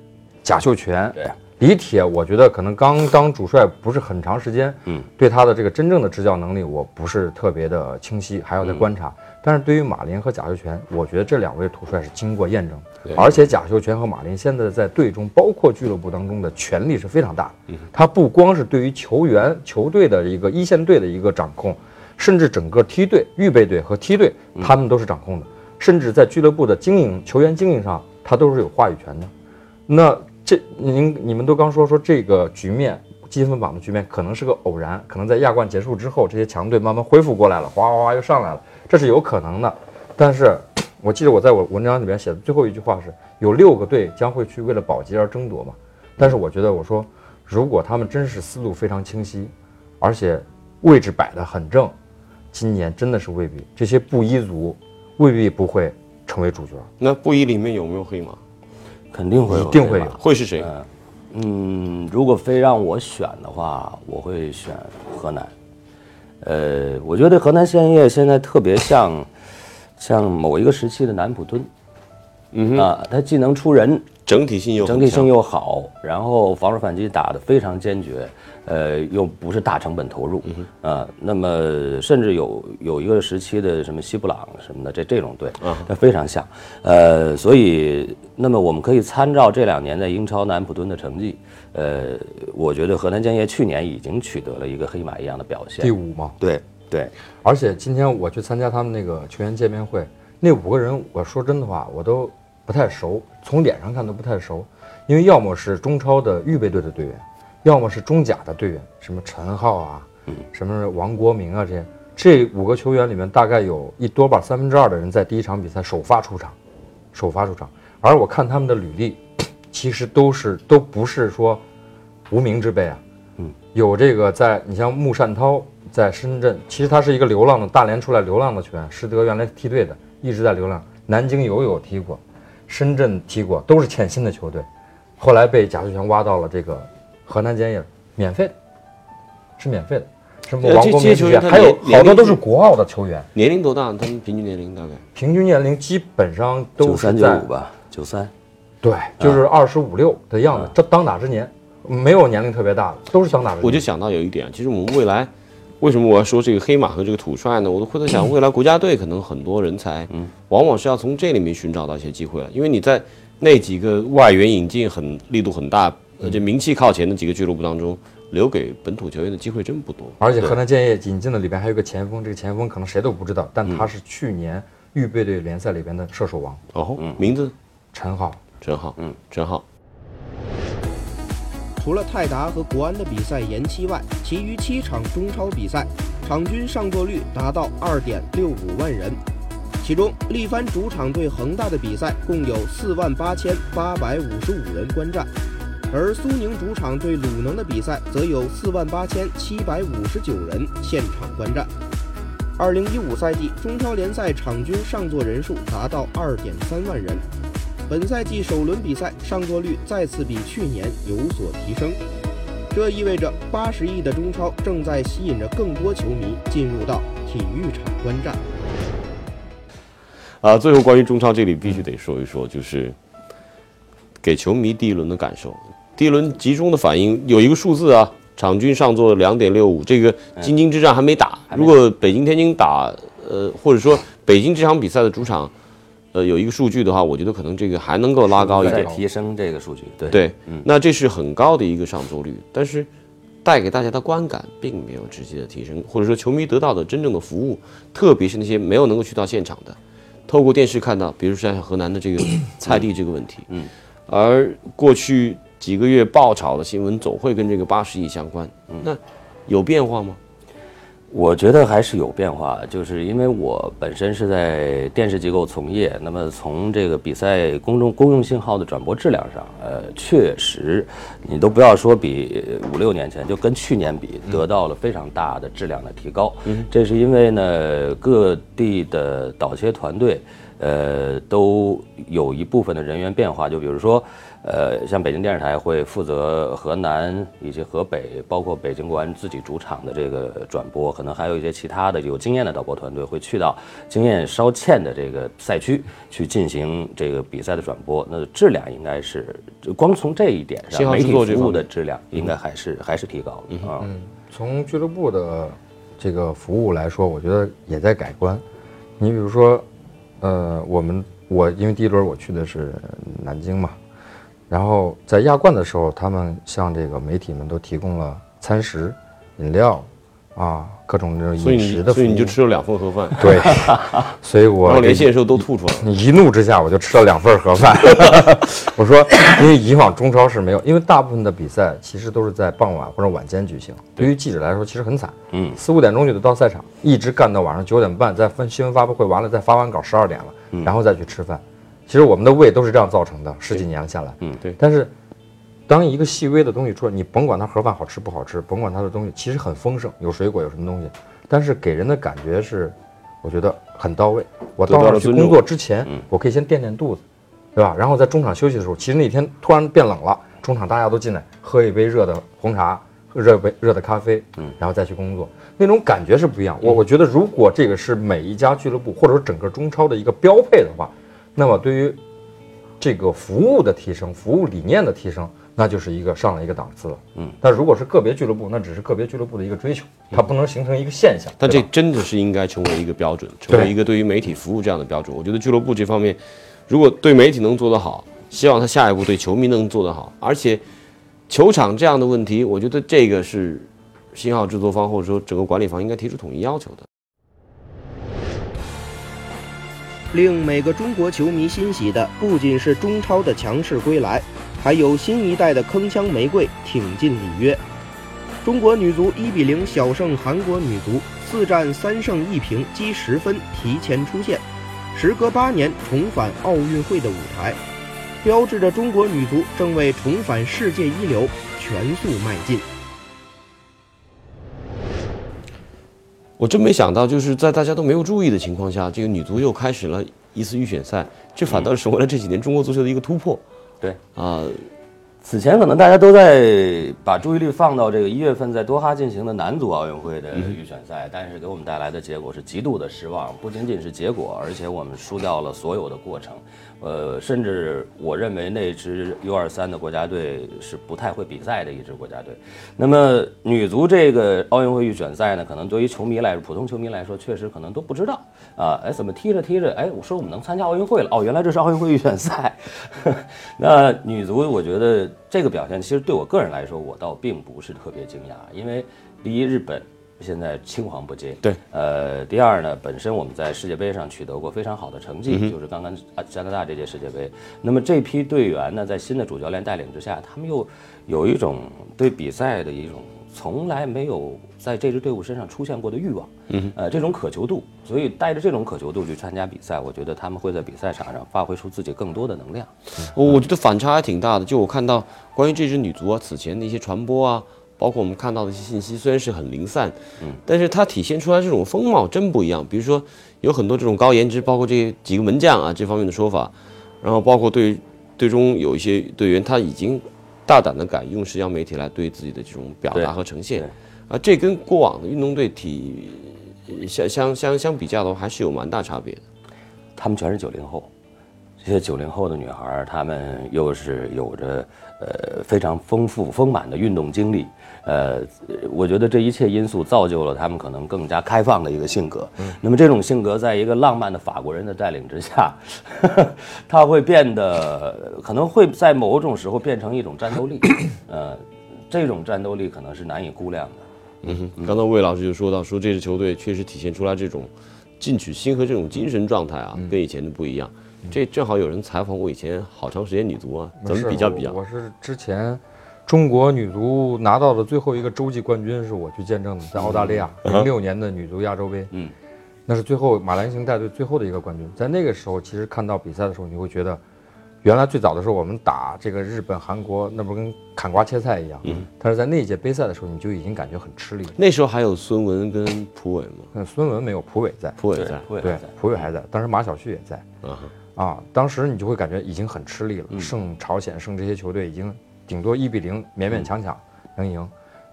[0.43, 1.13] 贾秀全，
[1.59, 9.13] 李铁，我觉得可能刚当主帅不是很长时间，嗯，对他的这个真正的执教能力，我不是特别的清晰，还要再观察。
[9.43, 12.79] 但是对于马林和贾秀全，我觉得这两位土帅是经过验证，
[13.17, 17.75] 而且贾秀全和马林现在在队中，包括俱乐部当中的权力是非常大的。
[17.93, 21.77] 他不光是对于球员、球队的一个一线队的一个掌控，
[22.17, 25.47] 甚至整个梯队、预备队和梯队，他们都是掌控的。
[25.79, 29.27] 甚至在俱乐部的经营、球员经营上，他都是有话语权的。
[29.87, 30.19] 那。
[30.49, 32.99] 这您你们都刚说说这个局面
[33.29, 39.75] 积分榜的局面可能是个偶然，可能在亚冠结束之后，这些强队慢慢恢复过来了，哗哗哗又上来了，这是有可能的。
[40.17, 40.57] 但是
[41.01, 45.73] 我记得我在我文章里面写的最后一句话是有六个队将会去为了保级而争夺嘛。
[46.17, 47.05] 但是我觉得我说
[47.45, 49.49] 如果他们真是思路非常清晰，
[49.99, 50.41] 而且
[50.81, 51.89] 位置摆得很正，
[52.51, 54.77] 今年真的是未必这些布衣族
[55.19, 55.93] 未必不会
[56.27, 56.73] 成为主角。
[56.99, 58.37] 那布衣里面有没有黑马？
[59.13, 60.65] 肯定会，一定会有，会是谁？
[61.33, 64.75] 嗯，如果非让我选的话，我会选
[65.17, 65.47] 河南。
[66.49, 69.23] 呃，我觉得河南建业现在特别像，
[69.99, 71.63] 像某一个时期的南普敦。
[72.53, 78.27] 嗯啊，他既能出人，整体性又整体性又好，然后防守反击打得非常坚决。
[78.65, 80.43] 呃，又不是大成本投入。
[80.81, 85.51] 啊，那么甚至有有一个时期的什么西布朗什么的，这这种队，
[85.87, 86.47] 它非常像，
[86.83, 91.37] 呃，所以那么我们可以参照这两年在英超南普敦的成绩，
[91.73, 92.19] 呃，
[92.55, 97.09] 我觉得河南建业去年已经取得了一个黑马一样的表现，第五嘛，对对，
[97.43, 100.07] 而且今天我去参加他们那个球员见面会，
[100.41, 102.31] 那五个人，我说真的话，我都
[102.65, 104.65] 不太熟，从脸上看都不太熟，
[105.07, 107.15] 因为要么是中超的预备队的队员。
[107.65, 110.07] 要么是中甲的队员，什么陈浩啊，
[110.53, 116.53] 什么王国明啊，这些这五个球员里面，大概有一多半三分之二的人在第一场比赛首发出场，
[117.13, 117.69] 首发出场。
[118.01, 119.17] 而我看他们的履历，
[119.71, 121.59] 其实都是都不是说
[122.31, 122.99] 无名之辈啊，
[123.37, 130.83] 嗯，有这个在你像穆善涛在深圳，其实他是一个流浪的大连出来流浪的球员，实德原来梯队的，一直在流浪。
[131.07, 132.19] 南京有有踢过，
[132.67, 134.63] 深圳踢过，都是欠薪的球队，
[135.17, 136.81] 后来被贾秀全挖到了这个。
[137.31, 137.83] 河南建业
[138.15, 138.55] 免费的，
[139.59, 140.07] 是免费的，
[140.49, 143.23] 什么王国明球员，还有好多都是国奥的球员。
[143.35, 143.93] 年龄多大？
[143.93, 144.95] 他们平均年龄大概？
[145.13, 148.27] 平均年龄基本上都是九三九五吧，九三，
[148.81, 150.71] 对，就是二十五六的样子。
[150.75, 151.51] 这当打之年，
[151.87, 153.61] 没有年龄特别大的，都是想打的。
[153.63, 155.27] 我就想到有一点，其实我们未来
[155.81, 157.71] 为什么我要说这个黑马和这个土帅呢？
[157.71, 163.01] 我都会在想，未来国家队可能很多人才，嗯，往往是要从这里面寻找到一些机会了，因为你在
[163.39, 167.97] 那几个外援引进很力度很大，而且名气靠前的几个俱乐部当中，
[168.31, 170.07] 留给本土球员的机会真不多。
[170.19, 174.63] 而且河南建业引进的里边还有个前锋，这个前锋可能谁都不知道，但他是去年
[174.93, 177.51] 预备队联赛里边的射手王哦，名字
[177.93, 179.65] 陈浩，陈浩，嗯，真好。
[181.83, 185.87] 除了泰达和国安的比赛延期外，其余七场中超比赛
[186.27, 189.13] 场均上座率达到二点六五万人。
[189.85, 195.27] 其中，力帆主场对恒大的比赛共有四万八千八百五十五人观战，
[195.91, 201.67] 而苏宁主场对鲁能的比赛则有四万八千七百五十九人现场观战。
[202.59, 207.17] 二零一五赛季中超联赛场均上座人数达到二点三万人。
[207.91, 211.91] 本赛季首轮比赛上座率再次比去年有所提升，
[212.77, 218.37] 这意味着八十亿的中超正在吸引着更多球迷进入到体育场观战。
[220.43, 222.93] 啊，最后关于中超这里必须得说一说，就是
[224.21, 225.57] 给球迷第一轮的感受。
[225.97, 231.39] 第一轮集中的反应有一个数字啊，场均上座两点六五，这个京津之战还没打。
[231.57, 232.95] 如果北京、天津打，
[233.27, 235.51] 呃，或者说北京这场比赛的主场。
[236.19, 239.85] 呃，有一个数据的话，我觉得可能这个还能够拉高一点，提升这个数据。
[239.97, 240.11] 对。
[240.11, 240.33] 对，
[240.65, 242.85] 那这是很高的一个上座率，但是
[243.45, 247.57] 带给大家的观感并没有直接的提升，或者说球迷得到的真正的服务，
[247.95, 249.77] 特别是那些没有能够去到现场的，
[250.27, 252.25] 透过电视看到，比如说像河南的这个
[252.59, 253.65] 菜地这个问题，嗯，
[254.07, 258.51] 而过去几个月爆炒的新闻总会跟这个八十亿相关，
[258.83, 258.97] 那
[259.47, 260.17] 有变化吗？
[261.11, 270.87] 我觉得还是有变化，就是因为我本身是在电视机构从业，那么从这个比赛公众公用信号的转播质量上，呃，确实，
[271.23, 272.45] 你都不要说比
[272.75, 276.31] 五六年前，就跟去年比，得到了非常大的质量的提高。
[276.71, 280.21] 这是因为呢，各地的导切团队，
[280.59, 284.05] 呃，都有一部分的人员变化，就比如说。
[284.45, 293.57] 呃，像北京电视台会负责河南以及河北，包括北京国安自己主场的这个转播，可能还有一些其他的有经验的导播团队会去到
[293.89, 298.07] 经验稍欠的这个赛区去进行这个比赛的转播。
[298.09, 299.35] 那质量应该是
[299.77, 303.33] 光从这一点上，媒体服务的质量应该还是还是提高
[303.67, 303.81] 啊。
[303.83, 305.49] 嗯，从俱乐部的
[305.99, 308.39] 这个服务来说，我觉得也在改观。
[308.99, 309.63] 你比如说，
[310.21, 312.73] 呃，我们我因为第一轮我去的是
[313.23, 313.71] 南京嘛。
[314.49, 318.95] 然后在亚冠的时候，他们向这个媒体们都提供了餐食、
[319.37, 319.85] 饮料，
[320.37, 321.93] 啊，各种这种饮食的。
[321.93, 323.09] 所以你就吃了两份盒饭。
[323.21, 323.39] 对，
[324.23, 325.81] 所以我连线的时候都吐出来了。
[325.85, 327.77] 你一怒之下，我就吃了两份盒饭。
[328.75, 329.07] 我说，
[329.43, 333.75] 因为以往中超是没有，因为大部分的比赛其实都是在傍晚或者晚间举行。
[333.95, 335.11] 对于记者来说，其实很惨。
[335.33, 335.53] 嗯。
[335.57, 341.39] 四五点钟就得到赛场，一直干到晚上九点半，再分新闻发布会完了，再发完稿十二点了，然后再去吃饭。
[341.89, 344.55] 其实我们的胃都是这样造成的，十几年下来，嗯，对。
[344.59, 344.87] 但是，
[345.67, 350.91] 当一个细微的东西出来，你甭管它盒饭好吃不好吃，甭管它的东西其实很丰盛，有水果有什么东西，
[351.27, 352.71] 但是给人的感觉是，
[353.23, 354.23] 我觉得很到位。
[354.55, 357.01] 我到那儿去工作之前，我可以先垫垫肚子，
[357.55, 357.75] 对吧？
[357.79, 362.79] 然后在中场休息的时候，其实那天突然变冷了，中场大家都进来喝一杯热的红茶，
[363.15, 366.59] 热杯热的咖啡，嗯，然后再去工作，那种感觉是不一样。
[366.61, 370.91] 我我觉得如果这个是每一家俱乐部或者说整个中超的一个标配的话。
[371.39, 371.95] 那么对于
[372.81, 376.99] 这个服务的提升、服务理念的提升，那就是一个上了一个档次了。
[377.15, 381.33] 嗯，但如果是个别俱乐部，那只是个别俱乐部的一个追求，它不能形成一个现象。
[381.39, 385.17] 但这真的是应该成为一个标准，成为一个对于媒体服务这样的标准。
[385.17, 386.17] 我觉得俱乐部这方面，
[386.67, 390.13] 如果对媒体能做得好，希望他下一步对球迷能做得好。
[390.19, 390.59] 而且，
[391.29, 393.65] 球场这样的问题，我觉得这个是
[394.13, 396.83] 信号制作方或者说整个管理方应该提出统一要求的。
[400.13, 404.23] 令每个中国球迷欣喜的不仅是中超的强势归来，
[404.63, 407.57] 还有新一代的铿锵玫瑰挺进里约。
[408.45, 410.99] 中国女足一比零小胜韩国女足，
[411.31, 414.41] 四战三胜一平积十分提前出线，
[414.97, 417.53] 时隔八年重返奥运会的舞台，
[418.25, 421.29] 标志着中国女足正为重返世界一流
[421.61, 422.59] 全速迈进。
[426.39, 430.03] 我真没想到，就是在大家都没有注意的情况下，这个女足又开始了
[430.35, 433.37] 一次预选赛，这反倒是成为了这几年中国足球的一个突破。
[433.81, 434.45] 对啊，
[435.21, 446.33] 此前可能大家都在把注意力放到这个一月份在多哈进行的男足奥运会的预选赛，但是给我们带来的结果是极度的失望，不仅仅是结果，而且我们输掉了所有的过程。
[446.81, 452.37] 呃，甚至我认为那支 U 二三的国家队是不太会比赛的一支国家队。
[452.77, 458.21] 那么女足这个奥运会预选赛呢，可能对于球迷来说，普通球迷来说，确实可能都不知道
[458.57, 458.81] 啊。
[458.85, 461.09] 哎，怎么踢着踢着，哎，我说我们能参加奥运会了？
[461.11, 462.57] 哦，原来这是奥运会预选赛。
[463.59, 468.85] 那女足，我觉得这个表现，其实对我个人来说，我倒并不是特别惊讶，因为
[469.25, 469.83] 第一，日本。
[470.21, 475.97] 现在青黄不接，对，呃，第二呢，本身我们在世界杯上取得过非常好的成绩，就是刚刚
[476.29, 477.31] 加拿大这届世界杯。
[477.63, 480.67] 那么这批队员呢，在新的主教练带领之下，他们又
[481.07, 481.61] 有一种
[481.97, 483.01] 对比赛的一种
[483.33, 492.67] 从来没有在这支队伍身上出现过的欲望，嗯，呃，这种渴求度，所以带着这种渴求度去参加比赛，我觉得他们会在比赛场上发挥出自己更多的能量。
[493.15, 497.43] 我我觉得反差还挺大的，就我看到关于这支女足啊，此前的一些传播啊。
[497.79, 502.67] 包括我们看到的一些信息，虽然是很零散，嗯，但是它体现出来这种风貌真不一样。
[502.69, 503.01] 比如说，
[503.41, 506.51] 有很多这种高颜值，包括这几个门将啊这方面的说法，
[507.01, 507.79] 然后包括对
[508.17, 510.01] 队中有一些队员，他已经
[510.45, 513.63] 大胆的敢用社交媒体来对自己的这种表达和呈现，
[514.09, 516.09] 啊，这跟过往的运动队体
[516.89, 519.21] 相相相相比较的话，还是有蛮大差别的。
[519.95, 520.91] 他们全是九零后，
[521.65, 524.69] 这些九零后的女孩，她们又是有着
[525.01, 527.47] 呃非常丰富丰满的运动经历。
[527.89, 528.21] 呃，
[528.71, 532.29] 我觉得这一切因素造就了他们可能更加开放的一个性格。
[532.39, 535.55] 嗯，那么这种性格，在一个浪漫的法国人的带领之下，
[536.69, 540.61] 他会变得可能会在某种时候变成一种战斗力。
[541.09, 541.35] 呃，
[541.89, 543.73] 这种战斗力可能是难以估量的。
[544.25, 547.49] 嗯哼，刚才魏老师就说到，说这支球队确实体现出来这种
[547.99, 550.71] 进取心和这种精神状态啊，跟以前的不一样。
[551.11, 554.53] 这正好有人采访我以前好长时间女足啊，怎么比较比较？
[554.53, 555.59] 我是之前。
[556.09, 562.09] 中国女足拿到的最后一个洲际冠军是我去见证的，在澳大利亚零六年的女足亚洲杯，嗯，
[562.65, 564.67] 那是最后马兰行带队最后的一个冠军。
[564.75, 566.99] 在那个时候，其实看到比赛的时候，你会觉得，
[567.61, 574.27] 原来最早的时候我们打这个日本、韩国，那不跟砍瓜切菜一样，嗯，但是在那一届杯赛的时候，你就已经感觉很吃力。
[574.35, 576.47] 那时候还有孙文跟蒲伟吗？
[576.55, 579.23] 那孙文没有，蒲伟在，蒲伟在，对，蒲伟还在。
[579.31, 580.23] 当时马晓旭也在，
[580.95, 584.91] 啊，当时你就会感觉已经很吃力了，胜朝鲜，胜这些球队已经。
[585.29, 586.77] 顶多一比零，勉勉强强
[587.15, 587.49] 能赢，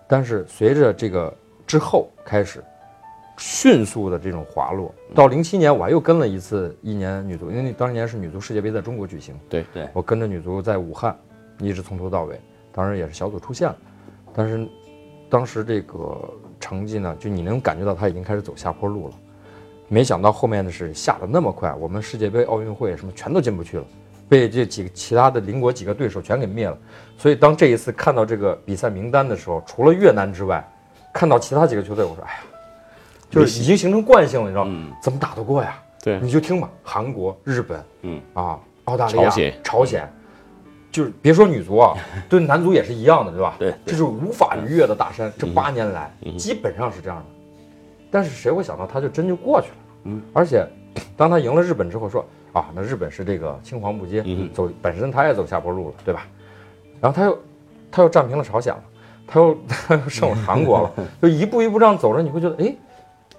[0.08, 1.32] 但是随着这个
[1.68, 2.64] 之后开始
[3.38, 9.66] 迅速的这种滑落，到零七年我还又跟了一次一年女足，因为当年是女足世界杯在中国举行，对。
[9.74, 11.16] 对，我跟着女足在武汉
[11.60, 12.40] 一直从头到尾，
[12.72, 13.78] 当然也是小组出线了，
[14.34, 14.66] 但是
[15.30, 16.18] 当时这个
[16.62, 19.14] 成绩呢，就你能感觉到他已经开始走下坡路了，
[19.90, 23.86] 没想到后面的是下的那么快，我们世界杯、奥运会什么全都进不去了。
[24.28, 26.78] 被这几个其他的邻国几个对手全给灭了，
[27.18, 30.68] 所以当这一次看到这个比赛名单的时候，除了越南之外，
[31.14, 32.40] 看到其他几个球队，我说：“哎呀，
[33.30, 34.96] 就是已经形成惯性了，你知道吗？
[35.02, 40.14] 怎么打得过呀？”对，你就听吧，韩国、日本，嗯啊，澳大利亚、朝鲜，朝鲜，
[40.92, 41.96] 就是别说女足啊，
[42.28, 43.56] 对男足也是一样的，对吧？
[43.60, 45.32] 对，这是无法逾越的大山。
[45.38, 47.26] 这八年来，基本上是这样的。
[48.12, 49.76] 但是谁会想到他就真就过去了？
[50.06, 50.68] 嗯，而且
[51.18, 52.26] 当他赢了日本之后，说。
[52.56, 56.26] 啊，那日本是这个青黄不接，走本身他也走下坡路了，对吧？
[57.02, 57.38] 然后他又
[57.92, 58.82] 他又战平了朝鲜了，
[59.28, 62.74] 他又 他又胜了韩国了， 就一步一步这样走着，你会觉得，哎，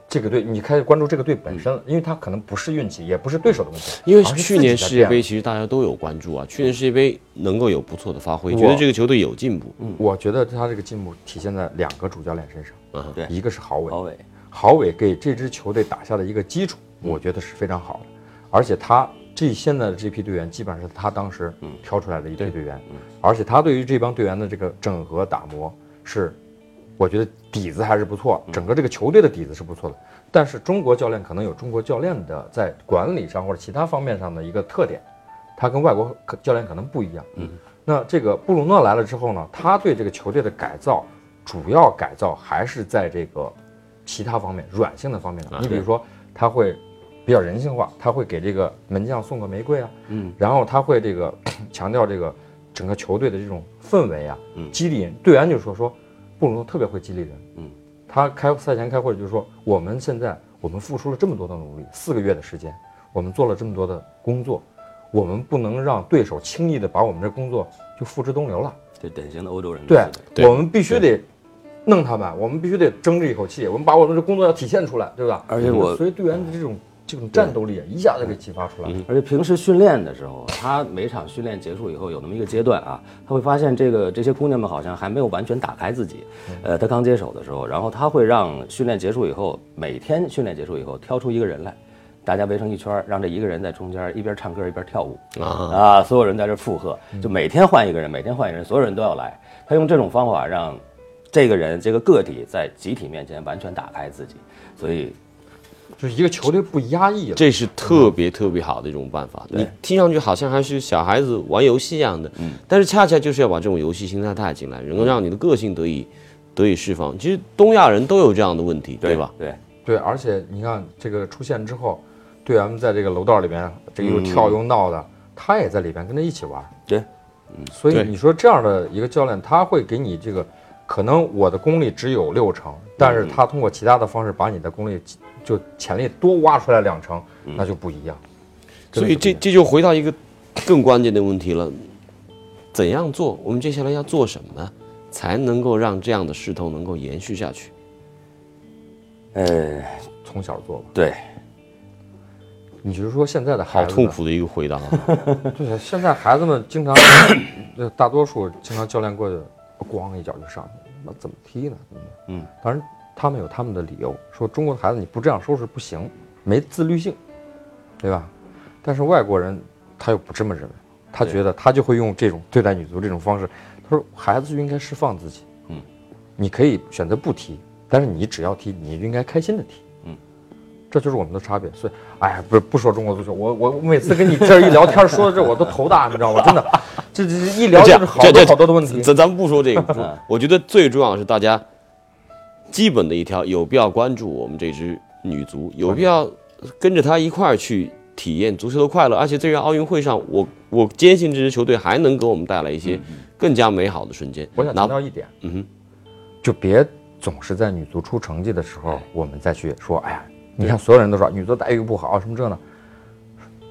[0.07, 9.75] 这个队你开始关注这个队本身了，因为他可能不是运气，也不是对手的问题，因为去年世界杯其实大家都有关注啊，去年世界杯能够有不错的发挥，觉得这个球队有进步。
[9.79, 14.19] 嗯，我觉得他这个进步体现在两个主教练身上，嗯，对，一个是郝伟，郝伟，
[14.51, 18.16] 郝伟给这支球队打下的一个基础，我觉得是非常好的。
[18.51, 22.81] 而且他这现在的这批队员，基本上是他当时挑出来的一批队员，
[23.21, 25.71] 而且他对于这帮队员的这个整合打磨
[26.05, 26.35] 是，
[26.97, 29.97] 我觉得底子还是不错，整个这个球队的底子是不错的。
[30.33, 35.03] 但是中国教练可能有中国教练的在管理上或者其他方面上的一个特点，
[35.57, 37.25] 他跟外国教练可能不一样。
[37.35, 37.51] 嗯，
[37.85, 41.05] 那这个布鲁诺来了之后呢，他对这个球队的改造，
[41.45, 43.53] 主要改造还是在这个
[44.07, 45.45] 其他方面软性的方面。
[45.61, 46.03] 你比如说
[46.33, 46.75] 他会。
[47.27, 51.35] 比较人性化，他会给这个门将送个玫瑰啊，嗯，然后他会这个
[51.73, 52.33] 强调这个
[52.73, 55.93] 整个球队的这种氛围啊，嗯，激励人队员就说说，
[56.39, 57.69] 布鲁诺特别会激励人，嗯，
[58.07, 62.73] 他开赛前开会就是说，我们现在我们付出了这么多的努力，四个月的时间，
[63.13, 64.63] 我们做了这么多的工作，
[65.11, 67.67] 我们不能让对手轻易的把我们这工作
[67.99, 68.73] 就付之东流了，
[69.03, 71.21] 这典型的欧洲人，对，我们必须得
[71.85, 75.45] 弄他们，我们必须得争这一口气，我们把我们的工作要体现出来，对吧？
[75.49, 76.77] 而且我所以队员的这种。
[77.07, 78.97] 这种战斗力一下子给激发出来了。
[79.09, 86.25] 而且平时训练的时候，他每场训练结束以后有那么一个阶段啊，他会发现这个这些姑娘们好像还没有完全打开自己。
[86.63, 91.75] 呃，他刚接手的时候，然后他会让训练结束以后，每天训练结束以后挑出一个人来，
[92.25, 99.39] 大家围成一圈儿，让这一个人在中间一边唱歌一边跳舞啊啊，所有人在这附和，就每天换一个人，每天换一个人，所有人都要来。
[99.69, 100.77] 他用这种方法让
[101.31, 104.35] 这个人这个个体在集体面前完全打开自己，
[104.77, 105.13] 所以
[105.99, 107.35] 就是一个球队不压抑了。
[107.35, 109.47] 这是特别特别好的一种办法。
[109.49, 112.31] 你听上去好像还是小孩子玩游戏一样的，
[112.69, 116.07] 但是恰恰就是要把这种游戏心态带进来，能够让你的个性得以
[116.55, 117.19] 得以释放。
[117.19, 119.33] 其实东亚人都有这样的问题，对吧？？
[119.39, 122.03] 对，对，而且你看这个出现之后，
[122.45, 126.63] 队员们在这个楼道里边，这个又跳又闹的，他也在里边跟着一起玩。
[126.87, 127.03] 对，
[127.73, 130.47] 所以你说这样的一个教练，他会给你这个，
[130.87, 135.01] 可能我的功力只有六成，但是他通过其他的方式把你的功力
[135.47, 137.23] 就潜力多挖出来两成，
[137.57, 138.19] 那就不一样。
[138.91, 140.13] 真所以这这就回到一个
[140.67, 141.71] 更关键的问题了：
[142.73, 143.39] 怎样做？
[143.45, 144.73] 我们接下来要做什么，
[145.11, 147.71] 才能够让这样的势头能够延续下去？
[149.35, 149.85] 呃，
[150.25, 150.85] 从小做吧。
[150.93, 151.15] 对，
[152.83, 154.83] 你就是说现在的孩子，好痛苦的一个回答啊！
[155.57, 156.93] 对， 现在孩子们经常，
[157.77, 159.39] 呃， 大多数经常教练过去，
[159.89, 161.77] 咣一脚就上去，那怎么踢呢？
[161.95, 162.83] 嗯嗯，当然
[163.17, 166.09] 他们有他们的理由，说中国的孩子你不这样收拾不行，
[166.45, 167.17] 没自律性，
[167.97, 168.29] 对吧？
[168.83, 169.59] 但是外国人
[169.99, 170.69] 他又不这么认为，
[171.11, 173.49] 他觉得他就会用这种对待女足这种方式，
[173.89, 175.81] 他说孩子就应该释放自己，嗯，
[176.37, 177.59] 你可以选择不踢，
[177.89, 180.15] 但是你只要踢，你就应该开心的踢，嗯，
[180.91, 181.71] 这就是我们的差别。
[181.73, 186.43] 所以，哎呀，不不说中国足球，我我我每次跟你这儿一聊天，说到这我都头大，你知道吗？
[186.45, 186.65] 真的，
[187.15, 189.01] 这这这一聊就是好多好多的问题。
[189.01, 191.61] 咱咱们不说这个，我觉得最重要的是大家
[192.77, 196.31] 基本的一条，有必要关注我们这支女足，有必要
[196.79, 199.17] 跟着她一块儿去体验足球的快乐。
[199.17, 203.01] 而且这个奥运会上，我我坚信这支球队还能给我们带来一些
[203.39, 204.47] 更加美好的瞬间。
[204.55, 205.67] 我想哪强调一点，嗯哼，
[206.43, 206.87] 就别
[207.19, 210.23] 总是在女足出成绩的时候，我们再去说，哎呀，
[210.55, 212.59] 你看所有人都说女足待遇不好，什么这呢？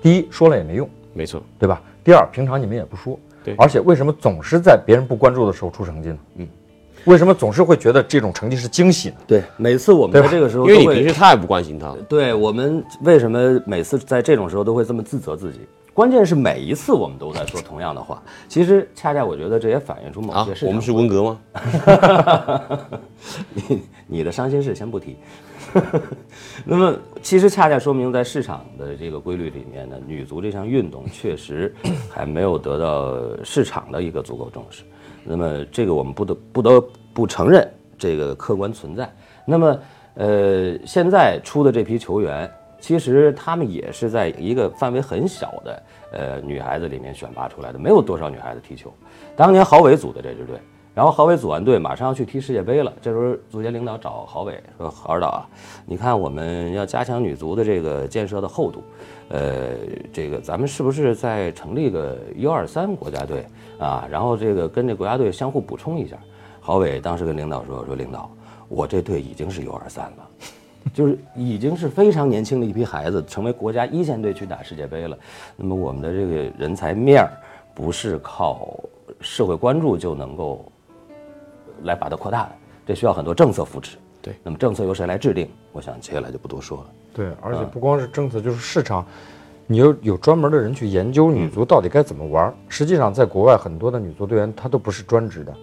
[0.02, 1.80] 第一说了也没用，没错，对吧？
[2.04, 6.18] 第二，平常你们也不说，对而且为什么总是在别人不关注的时候出成绩呢？
[6.38, 6.48] 嗯，
[7.06, 9.16] 为什么总是会觉得这种成绩是惊喜呢？
[9.28, 11.98] 对，每次我们在这个时候因为你平时太不关心他了。
[12.10, 15.60] 对我们为什么每次在这种时候都会这么自责自己？
[15.94, 18.22] 关键是每一次我们都在说同样的话。
[18.50, 20.68] 其实恰恰我觉得这也反映出某啊些市，场。
[20.68, 21.40] 我们是文革吗？
[23.54, 25.16] 你你的伤心事先不提。
[26.66, 31.74] 那么，其实恰恰说明在市场的这个规律里面呢，女足这项运动确实
[32.10, 34.84] 还没有得到市场的一个足够重视。
[35.26, 36.82] 那么，这个我们不得不得
[37.14, 37.68] 不承认
[37.98, 39.12] 这个客观存在。
[39.46, 39.80] 那么，
[40.14, 42.50] 呃，现在出的这批球员，
[42.80, 48.94] 其实他们也是在一个范围很小的呃女孩子里面选拔出来的，没有多少女孩子踢球。
[49.36, 50.58] 当年郝伟组的这支队，
[50.94, 52.94] 然后郝伟组完队，马上要去踢世界杯了。
[53.02, 55.50] 这时候足协领导找郝伟说：“郝指导啊，
[55.86, 58.84] 你看我们要加强女足的这个建设的厚度，
[59.30, 59.76] 呃，
[60.14, 63.46] 这个咱们是不是再成立个 U 二三国家队
[63.80, 64.08] 啊？
[64.10, 66.18] 然后这个跟这国家队相互补充一下。”
[66.62, 68.30] 郝伟当时跟领导说：“说领导，
[68.68, 70.30] 我这队已经是 U 二三了。
[70.94, 75.18] ”就是已经是非常年轻的一批孩子，成为国家一线队去打世界杯了。
[75.56, 77.32] 那么我们的这个人才面儿，
[77.74, 78.80] 不是靠
[79.20, 80.72] 社会关注就能够
[81.84, 82.52] 来把它扩大的，
[82.86, 83.98] 这需要很多政策扶持。
[84.22, 85.50] 对，那么政策由谁来制定？
[85.72, 86.86] 我想接下来就不多说了。
[87.14, 89.06] 对，而且不光是政策，就是市场，
[89.68, 92.54] 你有有专门的人去研究女足到底该怎么玩儿。
[92.70, 95.54] 实际上，在国外很多的女足队员，她都不是专职的，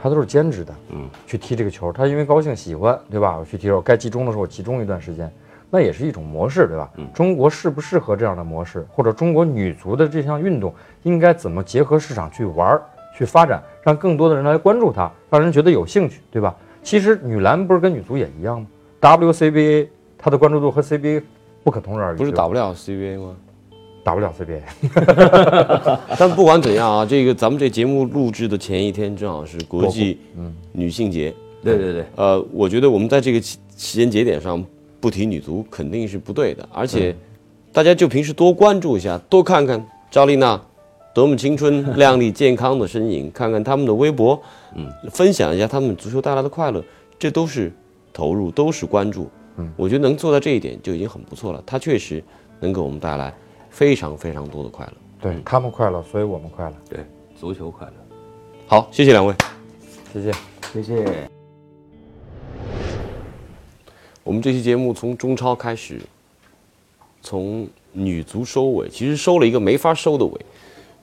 [0.00, 0.74] 她都是兼职的。
[0.90, 3.36] 嗯，去踢这个球，她因为高兴喜欢，对吧？
[3.38, 5.32] 我去踢球，该集中的时候我集中一段时间，
[5.68, 6.90] 那也是一种模式，对吧？
[6.96, 10.72] 嗯中国适不适合这样的模式，或者中国女足的这项运动
[11.02, 12.82] 应该怎么结合市场去玩儿、
[13.16, 16.54] 去发展，让更多的人来关注它，让人觉得有兴趣，对吧？
[16.82, 18.66] 其实女篮不是跟女足也一样吗
[19.00, 21.22] ？WCBA 它的关注度和 CBA
[21.62, 23.36] 不可同日而语，不是打不了 CBA 吗？
[24.02, 24.60] 打不了 CBA。
[26.18, 30.18] 但不管怎样啊，这个咱们这节目录制的前一天正好是国际
[30.72, 34.64] 女性节，对对对，呃，我觉得我们在这个期时间节点上
[35.00, 37.14] 不提女足肯定是不对的，而且
[37.72, 40.58] 大家就平时多关注一下，多看看赵丽娜
[41.14, 44.40] 多么青春 靓丽、健康的身影，看看他们的微博，
[44.74, 46.82] 嗯，分享一下他们足球带来的快乐，
[47.18, 47.70] 这都是
[48.14, 49.28] 投入，都是关注。
[49.56, 51.62] 嗯，我觉得能做到这一点就已经很不错了。
[51.66, 52.22] 它确实
[52.60, 53.34] 能给我们带来
[53.68, 54.92] 非常非常多的快乐。
[55.20, 56.76] 对他们快乐，所以我们快乐。
[56.88, 57.04] 对，
[57.38, 57.92] 足球快乐。
[58.66, 59.34] 好，谢谢两位。
[60.12, 60.32] 谢谢。
[60.72, 61.28] 谢谢。
[64.22, 66.00] 我们这期节目从中超开始，
[67.20, 70.40] 从女足收尾，其实收了一个没法收的尾。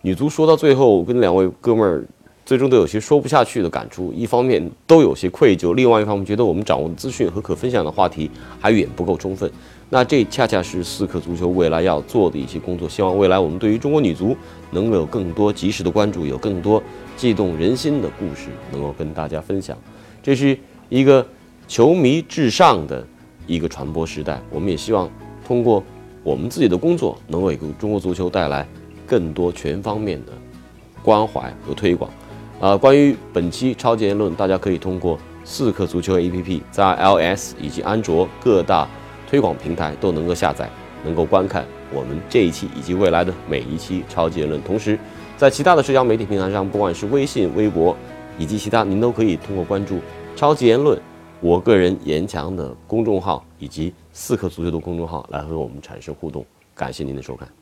[0.01, 2.05] 女足说到最后，我跟两位哥们儿
[2.47, 4.13] 最终都有些说不下去的感触。
[4.13, 9.51] 一方面都有些愧疚，另外一方面觉得我们掌握的资讯和可分享的话题还远不够充分。
[9.89, 12.87] 那这恰恰是四克足球未来要做的一些工作。
[12.87, 14.33] 希望未来我们对于中国女足
[14.71, 16.81] 能够有更多及时的关注，有更多
[17.17, 19.77] 激动人心的故事能够跟大家分享。
[20.23, 21.25] 这是一个
[21.67, 23.05] 球迷至上的
[23.45, 24.41] 一个传播时代。
[24.49, 25.11] 我们也希望
[25.45, 25.83] 通过
[26.23, 28.65] 我们自己的工作，能为中国足球带来
[29.05, 30.31] 更多全方面的
[31.03, 32.09] 关怀和推广。
[32.59, 38.87] 啊，关于本期超级言论，大家可以通过四克足球 APP 在 iOS 以及安卓各大。
[39.29, 40.69] 推广平台都能够下载，
[41.03, 44.63] 能够观看我们这一期以及未来的每一期超级言论。
[44.63, 44.97] 同时，
[45.35, 47.93] 在其他的社交媒体平台上，不管是微信、微博
[48.37, 49.99] 以及其他，您都可以通过关注
[50.33, 50.97] 超级言论
[51.41, 56.45] 我个人严强的公众号以及四克足球的公众号来和我们产生互动。
[56.73, 57.56] 感谢您的收看。